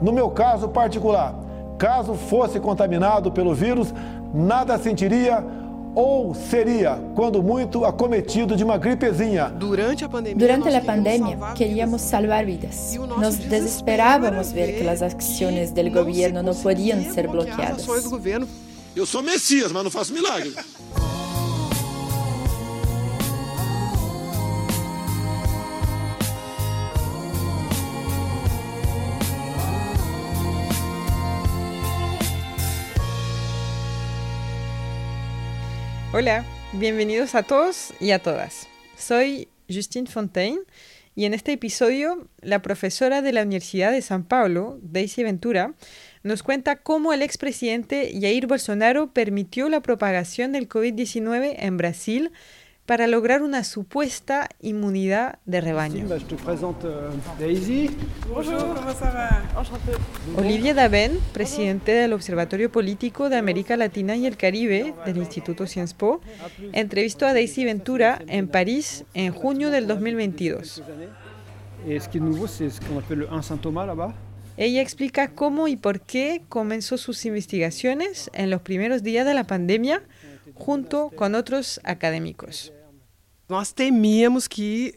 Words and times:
No 0.00 0.12
meu 0.12 0.30
caso 0.30 0.68
particular, 0.68 1.34
caso 1.78 2.14
fosse 2.14 2.60
contaminado 2.60 3.30
pelo 3.30 3.54
vírus, 3.54 3.92
nada 4.34 4.78
sentiria 4.78 5.44
ou 5.94 6.34
seria, 6.34 7.00
quando 7.14 7.42
muito, 7.42 7.86
acometido 7.86 8.54
de 8.54 8.62
uma 8.62 8.76
gripezinha. 8.76 9.48
Durante 9.48 10.04
a 10.04 10.08
pandemia, 10.08 10.36
Durante 10.36 10.70
la 10.70 10.80
pandemia 10.82 11.38
queríamos 11.54 12.02
salvar 12.02 12.44
vidas. 12.44 12.94
Nos 13.18 13.38
desesperábamos 13.38 14.52
ver 14.52 14.76
que 14.76 14.84
las 14.84 15.00
acciones 15.00 15.72
del 15.72 15.90
gobierno 15.90 16.42
no 16.42 16.54
podían 16.54 17.02
ser 17.14 17.28
bloqueadas. 17.28 17.86
Eu 18.94 19.06
sou 19.06 19.22
Messias, 19.22 19.72
mas 19.72 19.84
não 19.84 19.90
faço 19.90 20.12
milagre. 20.12 20.54
Hola, 36.18 36.46
bienvenidos 36.72 37.34
a 37.34 37.42
todos 37.42 37.92
y 38.00 38.12
a 38.12 38.18
todas. 38.18 38.68
Soy 38.96 39.48
Justine 39.68 40.06
Fontaine 40.06 40.60
y 41.14 41.26
en 41.26 41.34
este 41.34 41.52
episodio 41.52 42.26
la 42.40 42.62
profesora 42.62 43.20
de 43.20 43.34
la 43.34 43.42
Universidad 43.42 43.92
de 43.92 44.00
San 44.00 44.24
Paulo, 44.24 44.78
Daisy 44.80 45.24
Ventura, 45.24 45.74
nos 46.22 46.42
cuenta 46.42 46.76
cómo 46.76 47.12
el 47.12 47.20
expresidente 47.20 48.18
Jair 48.18 48.46
Bolsonaro 48.46 49.12
permitió 49.12 49.68
la 49.68 49.82
propagación 49.82 50.52
del 50.52 50.70
COVID-19 50.70 51.54
en 51.58 51.76
Brasil 51.76 52.32
para 52.86 53.08
lograr 53.08 53.42
una 53.42 53.64
supuesta 53.64 54.48
inmunidad 54.60 55.40
de 55.44 55.60
rebaño. 55.60 56.06
Olivier 60.36 60.76
Daven, 60.76 61.18
presidente 61.32 61.92
del 61.92 62.12
Observatorio 62.12 62.70
Político 62.70 63.28
de 63.28 63.36
América 63.36 63.76
Latina 63.76 64.14
y 64.14 64.26
el 64.26 64.36
Caribe 64.36 64.94
del 65.04 65.16
Instituto 65.16 65.66
Sciences 65.66 65.94
Po, 65.94 66.20
entrevistó 66.72 67.26
a 67.26 67.34
Daisy 67.34 67.64
Ventura 67.64 68.22
en 68.28 68.46
París 68.46 69.04
en 69.14 69.32
junio 69.32 69.70
del 69.70 69.88
2022. 69.88 70.82
Ella 74.56 74.80
explica 74.80 75.28
cómo 75.28 75.68
y 75.68 75.76
por 75.76 76.00
qué 76.00 76.42
comenzó 76.48 76.96
sus 76.96 77.26
investigaciones 77.26 78.30
en 78.32 78.48
los 78.48 78.62
primeros 78.62 79.02
días 79.02 79.26
de 79.26 79.34
la 79.34 79.44
pandemia 79.44 80.02
junto 80.54 81.10
con 81.10 81.34
otros 81.34 81.80
académicos. 81.84 82.72
Nós 83.48 83.72
temíamos 83.72 84.48
que, 84.48 84.94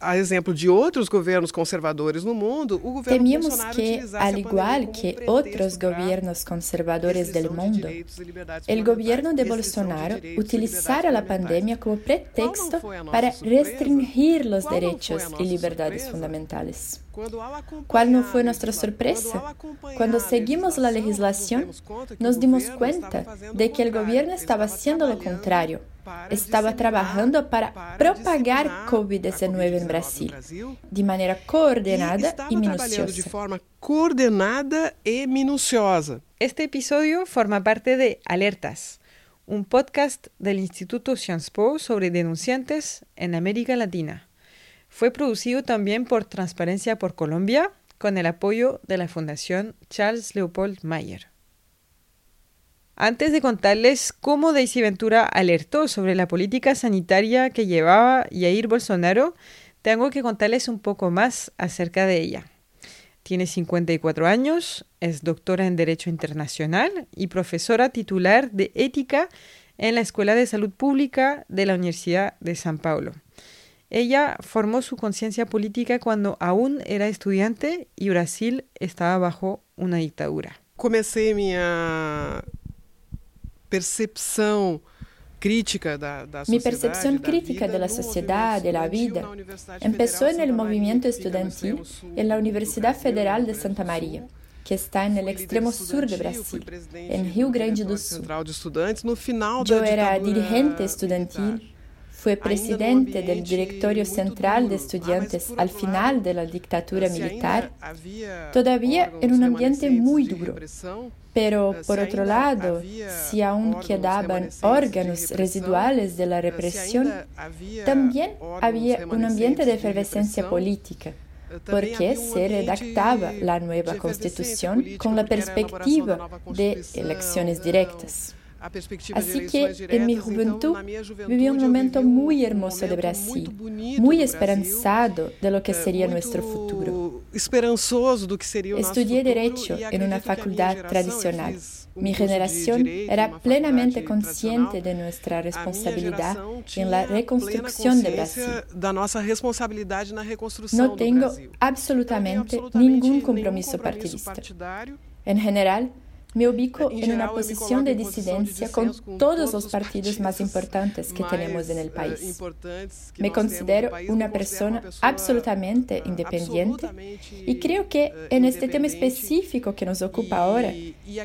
a 0.00 0.16
exemplo 0.16 0.52
de 0.52 0.68
outros 0.68 1.08
governos 1.08 1.52
conservadores 1.52 2.24
no 2.24 2.34
mundo, 2.34 2.74
o 2.82 2.90
governo 2.94 3.04
Temíamos 3.18 3.46
Bolsonaro 3.50 3.76
que, 3.76 3.82
utilizasse 3.94 4.16
al 4.16 4.34
a 4.34 4.38
igual 4.38 4.80
pandemia 4.86 4.92
que 4.92 5.12
como 5.12 5.24
pretexto 5.24 5.32
otros 5.32 5.76
para 5.78 5.90
gobiernos 6.00 6.44
conservadores 6.44 7.32
del 7.32 7.44
restrição 7.44 7.70
de 7.70 7.70
mundo, 7.70 7.86
direitos 7.86 8.18
e 8.18 8.24
liberdades 8.24 8.68
el 8.68 8.78
fundamentais, 8.78 8.96
gobierno 8.96 9.28
de 9.34 9.42
restrição 9.44 9.84
Bolsonaro 9.86 10.14
direitos 10.16 10.36
e 10.36 10.40
utilizara 10.40 11.10
liberdades 11.10 11.12
la 11.12 11.22
fundamentais. 11.22 11.48
pandemia 11.48 11.76
como 11.78 11.96
pretexto 11.98 12.80
¿Cuál 12.80 12.80
no 12.80 12.80
fue 12.80 12.96
a 12.96 13.04
nuestra 13.04 13.12
para 13.12 13.32
sorpresa? 13.32 13.62
restringir 13.70 14.46
los 14.46 14.64
¿Cuál 14.64 14.74
no 14.74 14.80
derechos 14.80 15.06
fue 15.06 15.22
a 15.22 15.26
y 15.26 15.30
nuestra 15.30 15.46
libertades 15.46 16.02
sorpresa? 16.02 16.10
fundamentales. 16.10 17.00
Quando, 17.12 17.40
ao 17.42 17.54
acompanhar 17.54 17.86
¿Cuál 17.86 18.10
no 18.12 18.18
a 18.18 18.22
fue 18.24 18.42
nuestra 18.42 18.72
legisla- 18.72 18.80
sorpresa? 18.80 19.30
quando, 19.30 19.46
ao 19.46 19.52
acompanhar 19.52 19.96
Cuando 19.98 20.16
a 20.16 20.20
seguimos 20.20 20.78
la 20.78 20.90
legislação, 20.90 21.60
legislación, 21.60 21.66
nos 21.68 21.80
demos 21.80 21.84
conta 21.86 22.16
que 22.16 22.24
nos 22.24 22.36
o 22.36 22.40
dimos 22.40 22.62
governo 22.64 22.78
cuenta 22.78 23.18
estava 23.20 23.36
fazendo 23.36 23.54
de 23.58 23.64
o 23.66 23.72
que 23.72 23.82
el 23.82 23.88
contrário, 23.92 24.04
gobierno 24.04 24.32
ele 24.32 24.40
estaba 24.42 24.64
haciendo 24.64 25.06
lo 25.06 25.14
trabalhando 25.14 25.36
contrario. 25.38 25.80
Disseminar, 26.30 26.76
trabajando 26.76 27.50
para 27.50 27.96
propagar 27.98 28.66
disseminar 28.66 28.86
a 28.86 28.90
COVID-19 28.90 29.76
en 29.76 29.82
no 29.82 29.88
Brasil 29.88 30.34
de 30.90 31.02
manera 31.02 31.34
e 31.34 31.46
coordenada 31.46 32.28
estava 32.28 32.48
y 32.50 32.60
trabalhando 32.60 33.06
de 33.06 33.12
minuciosa. 33.12 33.30
forma 33.30 33.60
coordenada 33.80 34.94
e 35.04 35.26
minuciosa. 35.26 36.20
Este 36.38 36.64
episodio 36.64 37.26
forma 37.26 37.62
parte 37.62 37.96
de 37.96 38.20
Alertas, 38.24 39.00
un 39.46 39.64
podcast 39.64 40.28
del 40.38 40.58
Instituto 40.58 41.16
Sciences 41.16 41.50
Po 41.50 41.78
sobre 41.78 42.10
denunciantes 42.10 43.04
en 43.16 43.34
América 43.34 43.76
Latina. 43.76 44.28
Fue 44.88 45.10
producido 45.10 45.62
también 45.62 46.04
por 46.04 46.24
Transparencia 46.24 46.98
por 46.98 47.14
Colombia 47.14 47.70
con 47.98 48.18
el 48.18 48.26
apoyo 48.26 48.80
de 48.86 48.98
la 48.98 49.08
Fundación 49.08 49.74
Charles 49.88 50.34
Leopold 50.34 50.82
Mayer. 50.82 51.31
Antes 52.94 53.32
de 53.32 53.40
contarles 53.40 54.12
cómo 54.12 54.52
Daisy 54.52 54.82
Ventura 54.82 55.24
alertó 55.24 55.88
sobre 55.88 56.14
la 56.14 56.28
política 56.28 56.74
sanitaria 56.74 57.50
que 57.50 57.66
llevaba 57.66 58.26
Jair 58.30 58.68
Bolsonaro, 58.68 59.34
tengo 59.80 60.10
que 60.10 60.22
contarles 60.22 60.68
un 60.68 60.78
poco 60.78 61.10
más 61.10 61.52
acerca 61.56 62.06
de 62.06 62.20
ella. 62.20 62.46
Tiene 63.22 63.46
54 63.46 64.26
años, 64.26 64.84
es 65.00 65.22
doctora 65.22 65.66
en 65.66 65.76
Derecho 65.76 66.10
Internacional 66.10 67.06
y 67.14 67.28
profesora 67.28 67.88
titular 67.88 68.50
de 68.50 68.72
Ética 68.74 69.28
en 69.78 69.94
la 69.94 70.00
Escuela 70.00 70.34
de 70.34 70.46
Salud 70.46 70.70
Pública 70.70 71.46
de 71.48 71.66
la 71.66 71.74
Universidad 71.74 72.34
de 72.40 72.56
San 72.56 72.78
Paulo. 72.78 73.12
Ella 73.90 74.36
formó 74.40 74.82
su 74.82 74.96
conciencia 74.96 75.46
política 75.46 75.98
cuando 75.98 76.36
aún 76.40 76.80
era 76.86 77.08
estudiante 77.08 77.88
y 77.94 78.08
Brasil 78.08 78.64
estaba 78.80 79.18
bajo 79.18 79.62
una 79.76 79.98
dictadura. 79.98 80.60
Comecei 80.76 81.34
minha 81.34 82.42
percepção 83.72 84.80
crítica 85.40 85.96
da, 85.96 86.26
da 86.26 86.40
Mi 86.40 86.60
sociedade, 86.60 86.62
percepción 86.62 87.14
da 87.14 87.20
crítica 87.20 87.66
vida 87.66 87.72
de 87.72 87.78
la 87.78 87.88
no 87.88 87.94
sociedad, 87.94 88.60
de 88.60 88.70
la 88.70 88.82
movimento 88.82 89.14
vida, 89.14 89.20
estudantil 89.20 89.22
na 89.22 89.30
Universidade 89.30 89.86
empezó 89.86 90.18
Federal 90.18 90.34
en 90.34 90.40
el 90.40 90.50
Santa 90.50 90.62
Maria, 90.62 90.62
movimiento 90.62 91.08
que 91.08 91.12
fica 91.12 91.38
no 91.40 91.48
estudantil 91.48 91.48
extremo 91.48 91.84
sul 91.84 92.12
en 92.16 92.28
la 92.28 92.36
do 92.36 92.38
Universidad 92.38 92.94
Brasil, 92.94 93.02
Federal 93.02 93.40
no 93.40 93.46
de 93.46 93.52
Rio 93.52 93.60
Grande 93.60 93.62
Santa 93.62 93.84
do 93.84 93.86
María, 93.92 94.20
Sul. 94.20 94.30
que 94.64 94.74
está 94.74 95.06
en 95.06 95.16
el 95.18 95.24
Fui 95.24 95.32
extremo 95.32 95.70
líder 95.70 95.86
sur 95.86 96.06
de 96.06 96.16
estudantil, 96.16 96.44
fui 96.44 96.60
Brasil, 96.60 96.64
presidente 96.64 97.14
en 97.16 97.32
Rio 97.34 97.50
Grande 97.50 97.84
do 97.84 97.96
diretor 97.96 97.98
Sul. 97.98 98.18
Central 98.18 98.44
de 98.44 98.50
Estudantes 98.52 99.04
no 99.04 99.16
final 99.16 99.64
Yo 99.64 99.80
da 99.80 99.86
era 99.86 100.18
ditadura 100.18 100.34
dirigente 100.34 100.84
estudiantil, 100.84 101.42
militar. 101.42 101.71
Fue 102.22 102.36
presidente 102.36 103.20
del 103.22 103.42
directorio 103.42 104.04
central 104.04 104.68
de 104.68 104.76
estudiantes 104.76 105.52
al 105.56 105.70
final 105.70 106.22
de 106.22 106.34
la 106.34 106.46
dictadura 106.46 107.08
militar, 107.08 107.72
todavía 108.52 109.12
en 109.20 109.32
un 109.32 109.42
ambiente 109.42 109.90
muy 109.90 110.28
duro. 110.28 110.54
Pero 111.34 111.72
Eh, 111.72 111.82
por 111.84 111.98
otro 111.98 112.24
lado, 112.24 112.80
si 113.24 113.42
aún 113.42 113.80
quedaban 113.80 114.50
órganos 114.60 115.30
residuales 115.30 116.16
de 116.16 116.26
la 116.26 116.38
eh, 116.38 116.42
si 116.42 116.48
represión, 116.48 117.12
también 117.84 118.30
había 118.60 119.04
un 119.06 119.24
ambiente 119.24 119.64
de 119.64 119.74
efervescencia 119.74 120.48
política, 120.48 121.10
eh, 121.10 121.58
porque 121.64 122.14
se 122.14 122.46
redactaba 122.46 123.32
la 123.32 123.58
nueva 123.58 123.96
constitución 123.96 124.84
con 124.96 125.16
la 125.16 125.24
perspectiva 125.24 126.28
de 126.54 126.84
elecciones 126.94 127.64
directas. 127.64 128.36
Así 129.14 129.46
que 129.46 129.74
en 129.88 130.06
mi 130.06 130.16
juventud 130.16 130.76
viví 131.28 131.48
un 131.48 131.56
momento 131.56 132.00
um- 132.00 132.06
muy 132.06 132.44
hermoso 132.44 132.86
de 132.86 132.94
Brasil, 132.96 133.50
muy 133.98 134.22
esperanzado 134.22 135.32
de 135.40 135.50
lo 135.50 135.62
que 135.62 135.72
eh, 135.72 135.82
sería 135.84 136.06
nuestro 136.06 136.42
futuro. 136.42 137.22
Estudié 137.32 138.82
futuro, 138.82 139.22
Derecho 139.24 139.76
e 139.76 139.96
en 139.96 140.02
una 140.02 140.20
facultad 140.20 140.76
tradicional. 140.88 141.54
um 141.54 142.02
Mi 142.02 142.14
generación 142.14 142.86
era 142.86 143.38
plenamente 143.40 144.04
consciente 144.04 144.80
de 144.80 144.94
nuestra 144.94 145.42
responsabilidad 145.42 146.38
en 146.76 146.90
la 146.90 147.06
reconstrucción 147.06 148.02
de 148.02 148.10
Brasil. 148.12 148.44
No 150.72 150.92
tengo 150.94 151.32
absolutamente 151.60 152.60
ningún 152.74 153.20
compromiso 153.20 153.76
partidista. 153.78 154.34
En 155.24 155.38
general, 155.38 155.92
me 156.34 156.48
ubico 156.48 156.90
En 156.90 157.12
una 157.12 157.30
posición 157.30 157.84
de 157.84 157.94
disidencia 157.94 158.70
con 158.70 158.92
todos 159.18 159.52
los 159.52 159.66
os 159.66 159.70
partidos 159.70 160.18
más 160.20 160.40
importantes 160.40 161.12
que 161.12 161.24
tenemos 161.24 161.68
en 161.68 161.78
el 161.78 161.88
eh, 161.88 161.90
país. 161.90 162.38
Me 163.18 163.30
considero 163.30 163.90
una 164.08 164.32
persona 164.32 164.82
absolutamente 165.00 165.98
eh, 165.98 166.02
independiente 166.06 167.18
y 167.46 167.58
creo 167.58 167.88
que 167.88 168.04
eh, 168.04 168.12
en 168.30 168.44
este 168.44 168.68
tema 168.68 168.86
específico 168.86 169.74
que 169.74 169.84
nos 169.84 170.00
ocupa 170.02 170.38
ahora, 170.38 170.72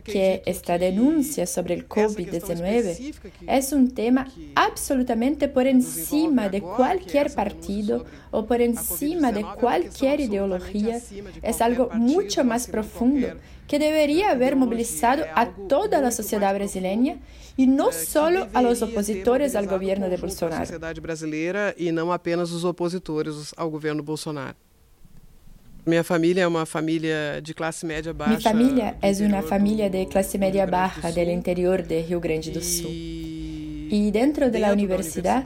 que 0.04 0.42
esta 0.46 0.78
denuncia 0.78 1.46
sobre 1.48 1.76
el 1.76 1.86
essa 1.88 1.96
questão 1.96 2.08
COVID-19 2.08 2.74
específica 2.76 3.30
que 3.30 3.58
es 3.58 3.72
un 3.72 3.92
tema 3.92 4.28
absolutamente 4.56 5.48
por 5.48 5.68
encima 5.68 6.50
de 6.50 6.62
cualquier 6.62 7.34
partido 7.34 8.06
o 8.32 8.46
por 8.46 8.62
encima 8.62 9.32
de 9.32 9.42
Covid-19 9.42 9.44
é 9.44 9.44
uma 9.44 9.56
questão 9.56 9.62
cualquier 9.62 10.20
ideología, 10.20 11.02
es 11.42 11.62
algo 11.62 11.90
mucho 11.94 12.44
más 12.44 12.68
profundo 12.68 13.28
que 13.68 13.78
debería 13.80 14.32
haber 14.32 14.54
ideología. 14.54 14.66
movilizado 14.66 15.22
É 15.24 15.30
a 15.36 15.42
algo 15.42 15.68
toda 15.68 15.98
la 15.98 16.04
muito 16.10 16.16
sociedad 16.16 16.52
mais 16.54 16.60
brasileña 16.72 17.18
y 17.58 17.66
no 17.68 17.90
eh, 17.90 17.94
que 17.94 18.06
solo 18.06 18.40
a 18.54 18.62
los 18.62 18.80
deveria 18.80 18.88
ter 18.88 18.90
opositores 18.94 19.56
al 19.56 19.66
mobilizado 19.66 19.68
o 19.68 19.78
gobierno 19.78 20.06
de 20.10 20.18
conjunto 20.18 20.22
da 20.22 20.28
Bolsonaro. 20.28 20.66
sociedade 20.66 21.02
brasileira 21.02 21.74
e 21.78 21.92
não 21.92 22.12
apenas 22.12 22.52
os 22.52 22.64
opositores 22.64 23.54
ao 23.58 23.70
governo 23.70 24.02
Bolsonaro. 24.04 24.56
Minha 25.86 26.04
família 26.04 26.42
é 26.44 26.48
uma 26.48 26.66
família 26.66 27.40
de 27.42 27.54
classe 27.54 27.86
média 27.86 28.14
baixa. 28.14 28.36
Mi 28.36 28.42
familia 28.44 28.96
do 29.00 29.08
es 29.08 29.20
una 29.22 29.28
interior 29.38 29.48
familia 29.50 29.90
do- 29.90 29.94
de 29.98 30.06
clase 30.06 30.38
do 30.38 30.42
media 30.42 30.66
Rio 30.66 30.72
Grande 30.72 30.94
do 30.96 31.02
baja 31.02 31.12
del 31.14 31.26
Sul. 31.28 31.34
interior 31.34 31.82
de 31.82 32.02
Rio 32.02 32.20
Grande 32.20 32.52
do 32.52 32.62
Sul. 32.62 32.92
E 33.90 33.96
Y 34.08 34.12
dentro 34.12 34.50
de 34.50 34.60
la 34.60 34.72
universidad, 34.72 35.44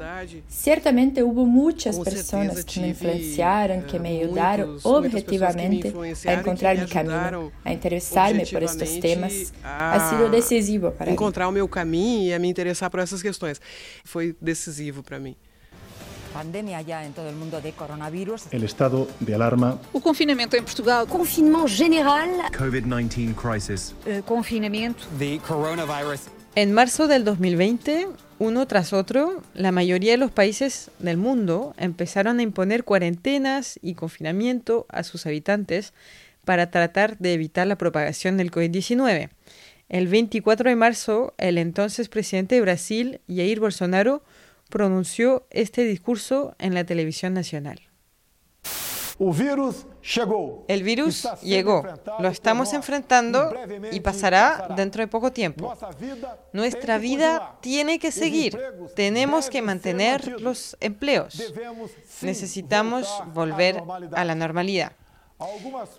ciertamente 0.48 1.24
hubo 1.24 1.46
muchas 1.46 2.00
personas 2.00 2.66
que 2.66 2.80
me 2.80 2.90
influenciaron, 2.90 3.84
que 3.84 4.00
me 4.00 4.10
ayudaron 4.20 4.78
objetivamente 4.84 5.94
a 6.28 6.34
encontrar 6.34 6.78
mi 6.78 6.88
camino, 6.88 7.52
a 7.64 7.72
interesarme 7.72 8.46
por 8.46 8.64
estos 8.64 9.00
temas. 9.00 9.54
Ha 9.64 10.10
sido 10.10 10.30
decisivo 10.30 10.92
para 10.92 11.12
encontrar 11.12 11.48
o 11.48 11.52
meu 11.52 11.68
caminho 11.68 12.30
e 12.30 12.34
a 12.34 12.40
me 12.40 12.48
interessar 12.48 12.90
por 12.90 13.00
essas 13.00 13.22
questões. 13.22 13.60
Foi 14.04 14.36
decisivo 14.42 15.04
para 15.04 15.20
mim. 15.20 15.36
Pandemia 16.34 16.82
ya 16.82 17.06
en 17.06 17.14
todo 17.14 17.30
el 17.30 17.36
mundo 17.36 17.62
de 17.62 17.74
coronavirus. 17.74 18.44
El 18.52 18.64
estado 18.64 19.08
de 19.20 19.36
alarma. 19.36 19.80
O 19.92 20.00
confinamento 20.00 20.56
em 20.56 20.64
Portugal. 20.64 21.06
Confinement 21.06 21.68
general. 21.68 22.30
COVID-19 22.58 23.36
crisis. 23.36 23.94
Uh, 24.06 24.24
confinamiento. 24.24 25.06
The 25.20 25.40
coronavirus. 25.46 26.41
En 26.54 26.74
marzo 26.74 27.08
del 27.08 27.24
2020, 27.24 28.08
uno 28.40 28.68
tras 28.68 28.92
otro, 28.92 29.42
la 29.54 29.72
mayoría 29.72 30.12
de 30.12 30.18
los 30.18 30.32
países 30.32 30.92
del 31.00 31.16
mundo 31.16 31.74
empezaron 31.78 32.40
a 32.40 32.42
imponer 32.42 32.84
cuarentenas 32.84 33.80
y 33.82 33.94
confinamiento 33.94 34.86
a 34.90 35.04
sus 35.04 35.26
habitantes 35.26 35.94
para 36.44 36.70
tratar 36.70 37.18
de 37.20 37.34
evitar 37.34 37.68
la 37.68 37.78
propagación 37.78 38.36
del 38.36 38.52
COVID-19. 38.52 39.30
El 39.88 40.08
24 40.10 40.70
de 40.70 40.76
marzo, 40.76 41.34
el 41.38 41.58
entonces 41.58 42.10
presidente 42.10 42.56
de 42.56 42.62
Brasil, 42.62 43.22
Jair 43.30 43.62
Bolsonaro, 43.62 44.22
pronunció 44.70 45.48
este 45.52 45.86
discurso 45.86 46.54
en 46.60 46.74
la 46.74 46.84
televisión 46.84 47.34
nacional. 47.34 47.80
El 50.68 50.82
virus 50.82 51.28
llegó, 51.44 51.84
lo 52.18 52.28
estamos 52.28 52.74
enfrentando 52.74 53.54
y 53.92 54.00
pasará 54.00 54.68
dentro 54.76 55.04
de 55.04 55.08
poco 55.08 55.32
tiempo. 55.32 55.78
Nuestra 56.54 56.98
vida 56.98 57.58
tiene 57.62 58.00
que 58.00 58.12
seguir, 58.12 58.60
tenemos 58.96 59.52
que 59.52 59.62
mantener 59.62 60.42
los 60.42 60.76
empleos, 60.80 61.54
necesitamos 62.22 63.08
volver 63.32 63.84
a 64.14 64.26
la 64.26 64.34
normalidad. 64.34 64.94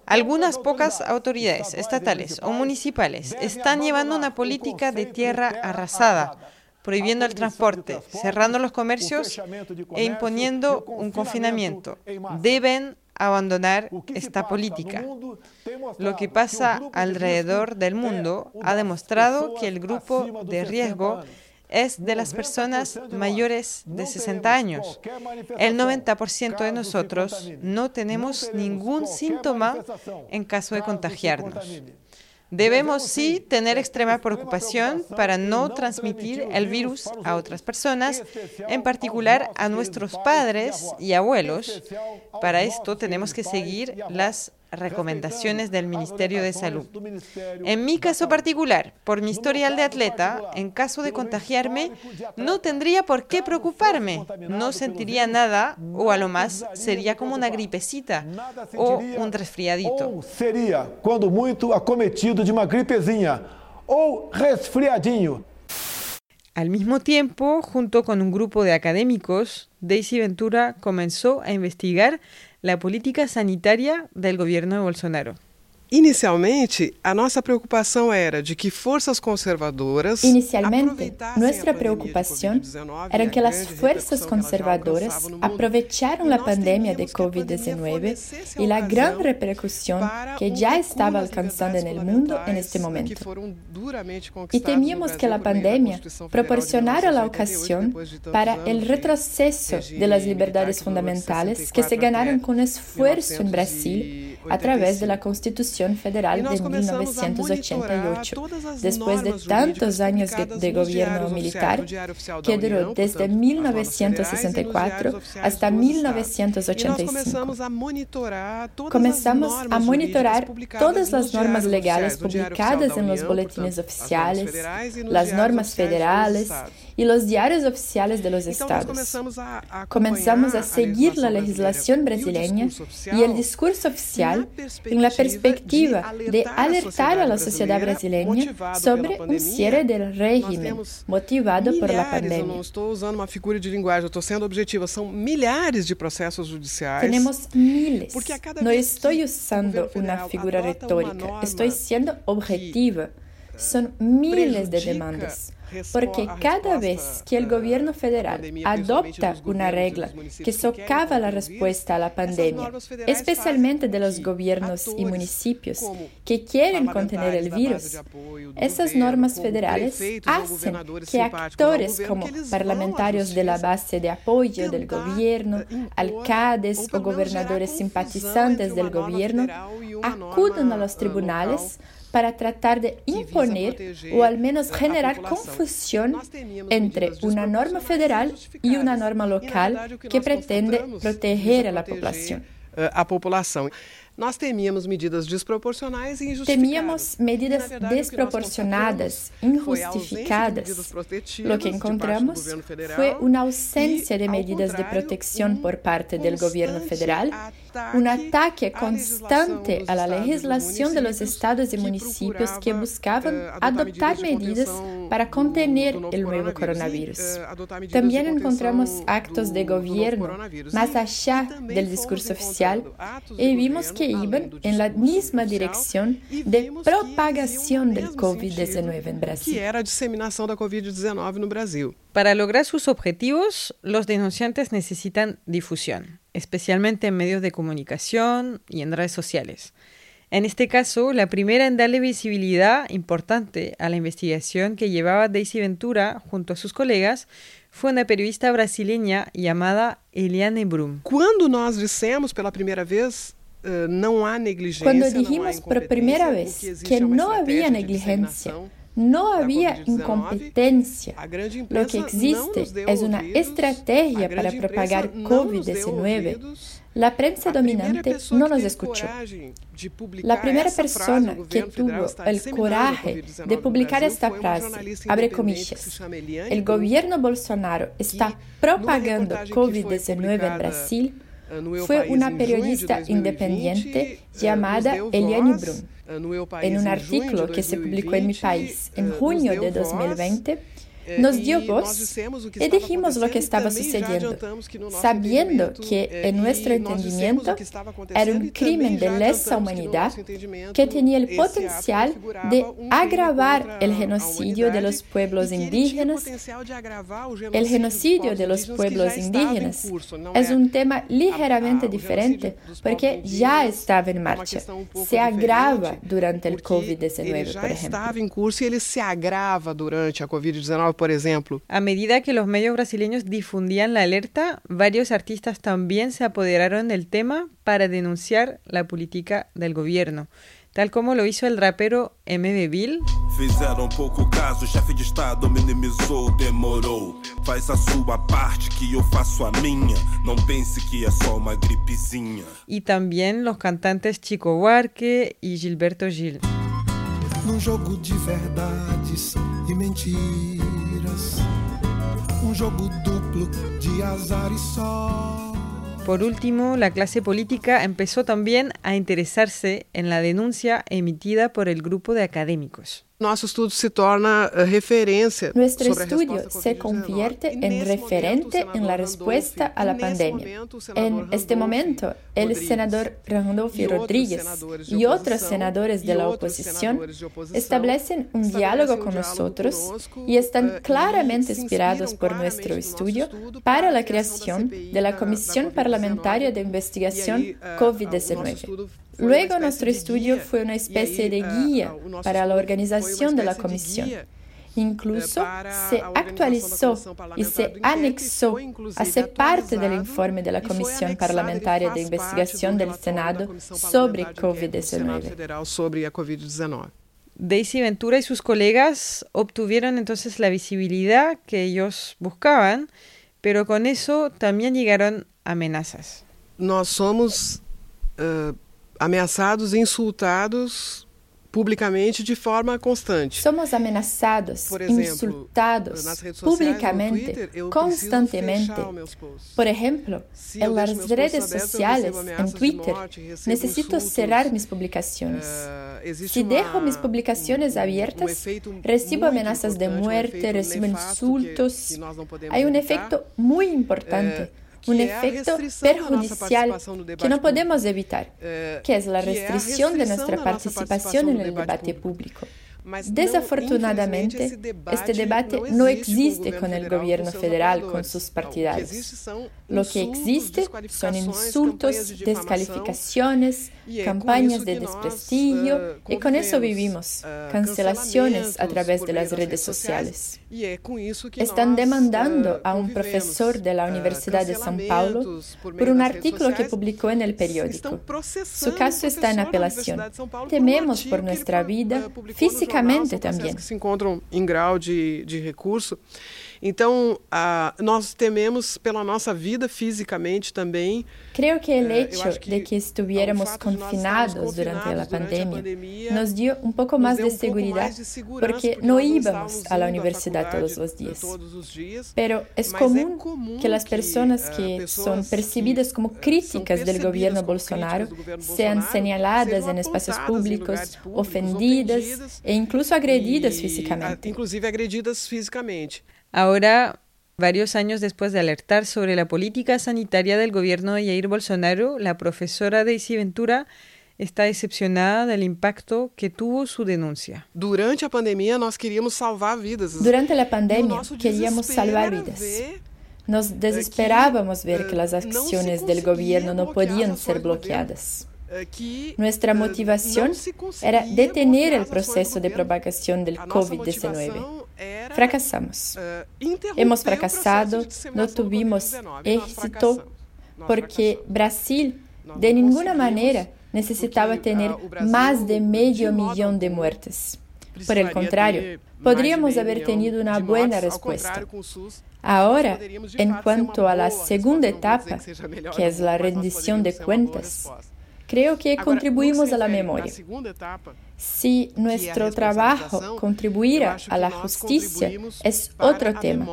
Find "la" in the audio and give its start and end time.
72.60-72.78, 86.30-86.42, 88.66-88.80, 95.28-95.40, 97.12-97.26, 105.06-105.20, 131.16-131.30, 135.02-135.10, 137.26-137.38, 141.90-142.04, 161.18-161.30, 161.98-162.14, 173.44-173.58, 191.72-191.84, 209.94-210.06, 224.78-224.88, 241.12-241.28, 243.88-243.96, 266.94-267.16, 270.22-270.42, 323.94-324.02, 328.64-328.84, 356.76-356.90, 360.10-360.20, 368.86-368.96, 369.84-369.96, 376.14-376.28, 383.90-384.04, 385.00-385.16, 392.46-392.54, 393.44-393.54, 400.50-400.62, 410.38-410.48, 449.06-449.20, 473.74-473.86, 519.16-519.26, 521.98-522.16, 528.04-528.10, 530.36-530.48, 563.96-564.10, 565.98-566.18, 569.58-569.68, 574.16-574.30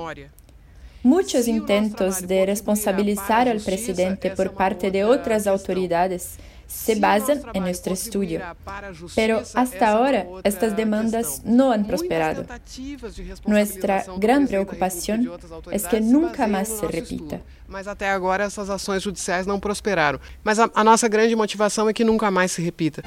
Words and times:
Muchos 1.03 1.47
intentos 1.47 2.27
de 2.27 2.45
responsabilizar 2.45 3.47
al 3.47 3.61
presidente 3.61 4.31
por 4.31 4.51
parte 4.55 4.91
de 4.91 5.05
otras 5.05 5.47
autoridades 5.47 6.37
se 6.69 6.95
basan 6.95 7.41
en 7.53 7.63
nuestro 7.63 7.93
estudio. 7.93 8.41
Pero 9.15 9.41
hasta 9.55 9.89
ahora 9.89 10.25
estas 10.43 10.75
demandas 10.75 11.41
no 11.43 11.71
han 11.71 11.85
prosperado. 11.85 12.45
Nuestra 13.45 14.05
gran 14.17 14.47
preocupación 14.47 15.29
es 15.71 15.85
que 15.87 15.99
nunca 15.99 16.47
más 16.47 16.67
se 16.69 16.87
repita. 16.87 17.41
Mas 17.67 17.87
até 17.87 18.09
agora 18.09 18.45
essas 18.45 18.69
ações 18.69 19.03
judiciais 19.03 19.45
não 19.45 19.59
prosperaram. 19.59 20.19
Mas 20.43 20.59
a, 20.59 20.69
a 20.73 20.83
nossa 20.83 21.07
grande 21.07 21.35
motivação 21.35 21.87
é 21.89 21.93
que 21.93 22.03
nunca 22.03 22.31
mais 22.31 22.51
se 22.51 22.61
repita. 22.61 23.03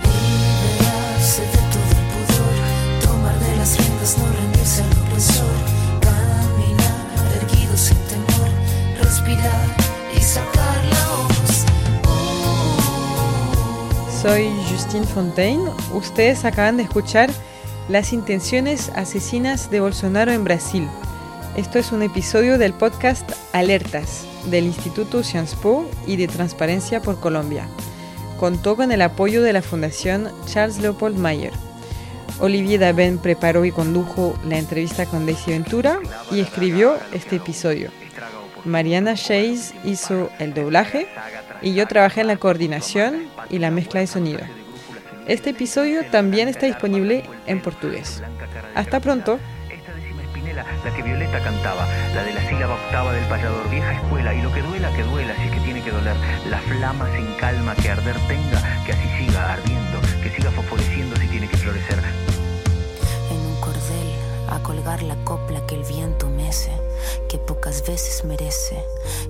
Soy 14.23 14.49
Justine 14.71 15.05
Fontaine. 15.05 15.69
Ustedes 15.93 16.45
acaban 16.45 16.77
de 16.77 16.85
escuchar 16.85 17.29
Las 17.89 18.13
intenciones 18.13 18.93
asesinas 18.95 19.69
de 19.69 19.81
Bolsonaro 19.81 20.31
en 20.31 20.45
Brasil. 20.45 20.87
Esto 21.57 21.81
es 21.81 21.91
un 21.91 22.05
episodio 22.05 22.57
del 22.57 22.73
podcast 22.73 23.29
Alertas 23.53 24.25
del 24.47 24.67
Instituto 24.67 25.25
Sciences 25.25 25.59
Po 25.59 25.85
y 26.07 26.15
de 26.15 26.29
Transparencia 26.29 27.03
por 27.03 27.19
Colombia. 27.19 27.67
Contó 28.39 28.77
con 28.77 28.93
el 28.93 29.03
apoyo 29.03 29.43
de 29.43 29.55
la 29.55 29.61
Fundación 29.61 30.31
Charles 30.47 30.79
Leopold 30.79 31.19
Mayer. 31.19 31.53
Olivier 32.39 32.79
Daben 32.79 33.19
preparó 33.19 33.65
y 33.65 33.73
condujo 33.73 34.39
la 34.45 34.57
entrevista 34.57 35.05
con 35.05 35.27
Daisy 35.27 35.51
Ventura 35.51 35.99
y 36.31 36.39
escribió 36.39 36.95
este 37.13 37.37
episodio. 37.37 37.91
Mariana 38.65 39.15
Chase 39.15 39.75
hizo 39.85 40.31
el 40.39 40.55
doblaje 40.55 41.09
y 41.61 41.75
yo 41.75 41.87
trabajé 41.87 42.21
en 42.23 42.29
la 42.29 42.37
coordinación 42.37 43.25
y 43.51 43.59
la 43.59 43.71
mezcla 43.71 44.01
de 44.01 44.07
sonido. 44.07 44.41
Este 45.27 45.51
episodio 45.51 46.05
también 46.11 46.49
está 46.49 46.67
disponible 46.67 47.23
en 47.47 47.61
portugués. 47.61 48.23
Hasta 48.75 49.01
pronto. 49.01 49.39
Esta 49.71 49.95
décima 49.95 50.23
espinela, 50.23 50.67
la 50.85 50.95
que 50.95 51.03
Violeta 51.03 51.41
cantaba, 51.43 51.87
la 52.15 52.25
de 52.25 52.35
la 52.35 52.49
sílaba 52.49 52.75
octava 52.75 53.13
del 53.13 53.25
payador, 53.27 53.71
vieja 53.71 53.93
escuela, 53.95 54.35
y 54.35 54.43
lo 54.43 54.53
que 54.53 54.63
duela, 54.63 54.93
que 54.97 55.03
duela, 55.05 55.35
si 55.37 55.43
es 55.43 55.51
que 55.53 55.61
tiene 55.61 55.83
que 55.83 55.91
doler, 55.91 56.17
la 56.51 56.59
flama 56.59 57.09
sin 57.15 57.33
calma 57.35 57.75
que 57.77 57.91
arder 57.91 58.17
tenga, 58.27 58.85
que 58.85 58.93
así 58.93 59.09
siga 59.19 59.53
ardiendo, 59.53 60.01
que 60.23 60.31
siga 60.31 60.51
fosforeciendo 60.51 61.17
si 61.17 61.29
tiene 61.29 61.49
que 61.49 61.57
florecer. 61.57 61.99
Veces 67.87 68.25
merece, 68.25 68.85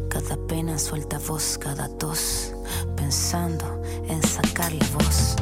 cada 0.09 0.37
pena 0.47 0.79
suelta 0.79 1.19
voz, 1.19 1.59
cada 1.59 1.89
tos, 1.99 2.53
pensando 2.97 3.83
en 4.09 4.23
sacar 4.23 4.73
la 4.73 4.87
voz. 4.89 5.37